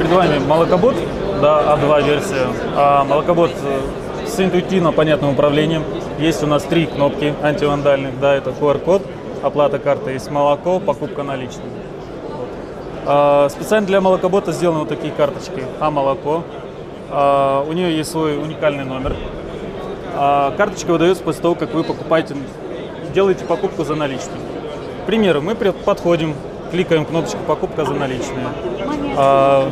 [0.00, 0.96] перед вами молокобот,
[1.42, 2.46] да, А2 версия.
[2.74, 3.50] А молокобот
[4.26, 5.84] с интуитивно понятным управлением.
[6.18, 9.02] Есть у нас три кнопки антивандальных, да, это QR-код,
[9.42, 11.68] оплата карты, есть молоко, покупка наличными.
[12.30, 12.48] Вот.
[13.04, 16.44] А, специально для молокобота сделаны вот такие карточки А-молоко.
[17.10, 19.14] А, у нее есть свой уникальный номер.
[20.14, 22.36] А, карточка выдается после того, как вы покупаете,
[23.12, 24.40] делаете покупку за наличные.
[25.02, 26.34] К примеру, мы подходим,
[26.70, 28.46] кликаем кнопочку покупка за наличные.
[29.16, 29.70] А,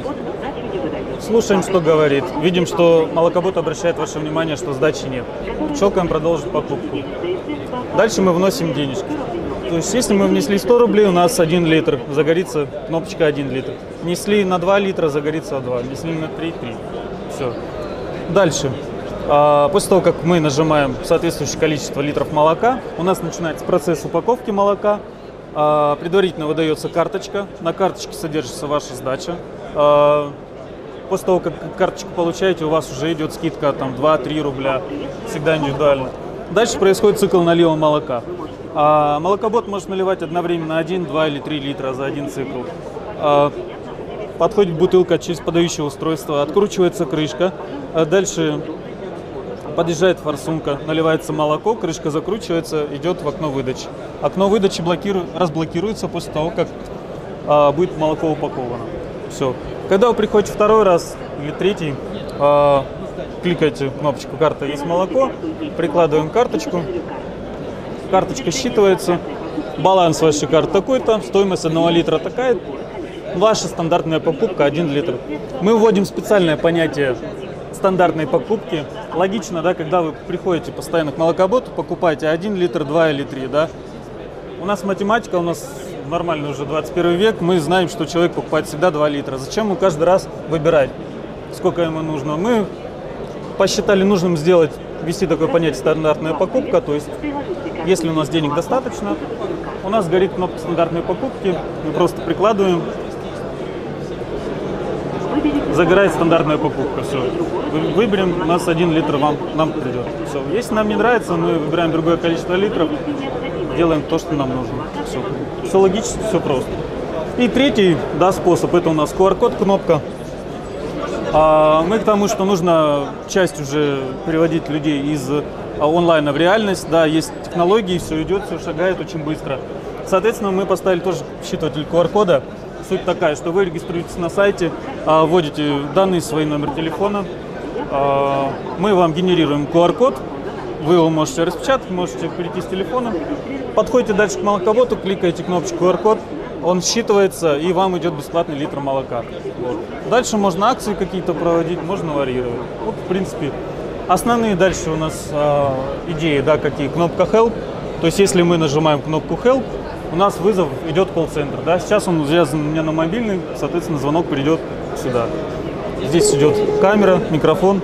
[1.29, 2.25] Слушаем, что говорит.
[2.41, 5.27] Видим, что молокобот обращает ваше внимание, что сдачи нет.
[5.79, 7.01] Щелкаем продолжить покупку.
[7.99, 9.05] Дальше мы вносим денежки.
[9.69, 13.73] То есть, если мы внесли 100 рублей, у нас 1 литр, загорится кнопочка 1 литр.
[14.03, 15.77] Внесли на 2 литра, загорится 2.
[15.81, 16.77] Внесли на 3, 3.
[17.35, 17.53] Все.
[18.31, 18.73] Дальше.
[19.29, 24.51] А, После того, как мы нажимаем соответствующее количество литров молока, у нас начинается процесс упаковки
[24.51, 25.01] молока.
[25.55, 27.47] А, Предварительно выдается карточка.
[27.61, 29.37] На карточке содержится ваша сдача.
[31.09, 34.83] После того, как карточку получаете, у вас уже идет скидка там 2-3 рубля,
[35.29, 36.11] всегда индивидуально.
[36.51, 38.23] Дальше происходит цикл налива молока.
[38.75, 42.61] А молокобот может наливать одновременно 1, 2 или 3 литра за один цикл.
[43.19, 43.51] А,
[44.39, 47.53] подходит бутылка через подающее устройство, откручивается крышка.
[47.95, 48.61] А дальше
[49.77, 53.87] подъезжает форсунка, наливается молоко, крышка закручивается, идет в окно выдачи.
[54.21, 56.69] Окно выдачи блокиру- разблокируется после того, как
[57.47, 58.85] а, будет молоко упаковано.
[59.31, 59.55] Все.
[59.89, 61.95] Когда вы приходите второй раз или третий,
[62.39, 62.85] а,
[63.43, 65.31] кликаете кнопочку «Карта есть молоко»,
[65.77, 66.83] прикладываем карточку,
[68.11, 69.19] карточка считывается,
[69.79, 72.59] баланс вашей карты такой-то, стоимость одного литра такая,
[73.37, 75.17] ваша стандартная покупка 1 литр.
[75.61, 77.17] Мы вводим специальное понятие
[77.73, 78.85] стандартной покупки.
[79.15, 83.69] Логично, да, когда вы приходите постоянно к молокоботу, покупаете 1 литр, 2 или 3, да.
[84.61, 85.71] У нас математика, у нас
[86.09, 89.37] нормально уже 21 век, мы знаем, что человек покупает всегда 2 литра.
[89.37, 90.91] Зачем ему каждый раз выбирать,
[91.53, 92.37] сколько ему нужно?
[92.37, 92.65] Мы
[93.59, 97.09] посчитали нужным сделать, ввести такое понятие стандартная покупка, то есть
[97.87, 99.17] если у нас денег достаточно,
[99.85, 101.55] у нас горит кнопка стандартной покупки,
[101.85, 102.83] мы просто прикладываем,
[105.73, 107.23] загорает стандартная покупка, все.
[107.95, 110.07] Выберем, у нас один литр вам, нам придет.
[110.29, 110.43] Все.
[110.53, 112.89] Если нам не нравится, мы выбираем другое количество литров,
[113.77, 114.85] делаем то, что нам нужно.
[115.07, 115.23] Все,
[115.69, 116.71] все логично, все просто.
[117.39, 120.01] И третий да, способ, это у нас QR-код, кнопка.
[121.33, 125.43] А мы к тому, что нужно часть уже переводить людей из а,
[125.81, 126.89] онлайна в реальность.
[126.91, 129.59] Да, есть технологии, все идет, все шагает очень быстро.
[130.07, 132.43] Соответственно, мы поставили тоже считыватель QR-кода.
[132.89, 134.71] Суть такая, что вы регистрируетесь на сайте,
[135.05, 137.27] а, вводите данные, свой номер телефона.
[137.91, 140.17] А, Мы вам генерируем QR-код,
[140.85, 143.13] вы его можете распечатать, можете перейти с телефона.
[143.75, 146.19] Подходите дальше к молокоботу, кликаете кнопочку QR-код,
[146.65, 149.23] он считывается, и вам идет бесплатный литр молока.
[149.61, 149.77] Вот.
[150.09, 152.57] Дальше можно акции какие-то проводить, можно варьировать.
[152.87, 153.53] Вот, в принципе,
[154.07, 155.75] основные дальше у нас а,
[156.07, 156.89] идеи, да, какие.
[156.89, 157.53] Кнопка Help.
[158.01, 159.65] То есть, если мы нажимаем кнопку Help,
[160.13, 161.59] у нас вызов идет колл-центр.
[161.65, 161.79] Да?
[161.79, 164.61] Сейчас он завязан у меня на мобильный, соответственно, звонок придет
[165.03, 165.27] сюда.
[166.03, 167.81] Здесь идет камера, микрофон.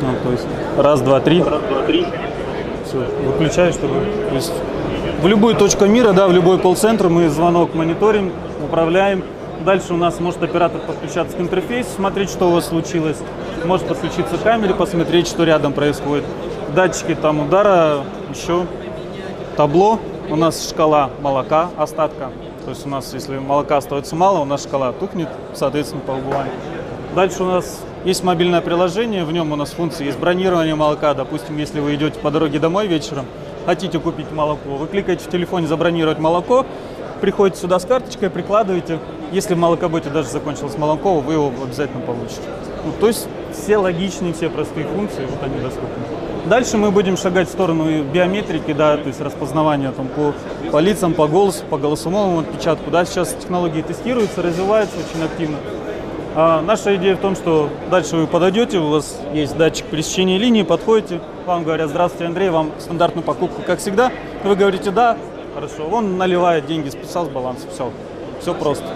[0.00, 1.42] Ну, то есть раз, два, три.
[2.84, 3.94] Все, выключаю, чтобы...
[4.28, 4.52] То есть
[5.20, 8.32] в любую точку мира, да, в любой колл-центр мы звонок мониторим,
[8.64, 9.24] управляем.
[9.64, 13.16] Дальше у нас может оператор подключаться к интерфейсу, смотреть, что у вас случилось.
[13.64, 16.24] Может подключиться к камере, посмотреть, что рядом происходит.
[16.74, 18.66] Датчики там удара, еще
[19.58, 19.98] табло.
[20.30, 22.30] У нас шкала молока, остатка.
[22.64, 26.54] То есть у нас, если молока остается мало, у нас шкала тухнет, соответственно, по убыванию.
[27.16, 31.12] Дальше у нас есть мобильное приложение, в нем у нас функции есть бронирование молока.
[31.12, 33.26] Допустим, если вы идете по дороге домой вечером,
[33.66, 36.64] хотите купить молоко, вы кликаете в телефоне «Забронировать молоко»,
[37.20, 39.00] приходите сюда с карточкой, прикладываете.
[39.32, 42.42] Если в молокоботе даже закончилось молоко, вы его обязательно получите.
[42.84, 46.27] Ну, то есть все логичные, все простые функции, вот они доступны.
[46.48, 50.32] Дальше мы будем шагать в сторону биометрики, да, то есть распознавания там, по,
[50.70, 52.90] по лицам, по голосу, по голосовому отпечатку.
[52.90, 55.58] Да, сейчас технологии тестируются, развиваются очень активно.
[56.34, 60.62] А наша идея в том, что дальше вы подойдете, у вас есть датчик пересечения линии,
[60.62, 64.10] подходите, вам говорят, здравствуйте, Андрей, вам стандартную покупку, как всегда.
[64.42, 65.18] Вы говорите, да,
[65.54, 67.92] хорошо, он наливает деньги, списал с баланса, все,
[68.40, 68.86] все просто.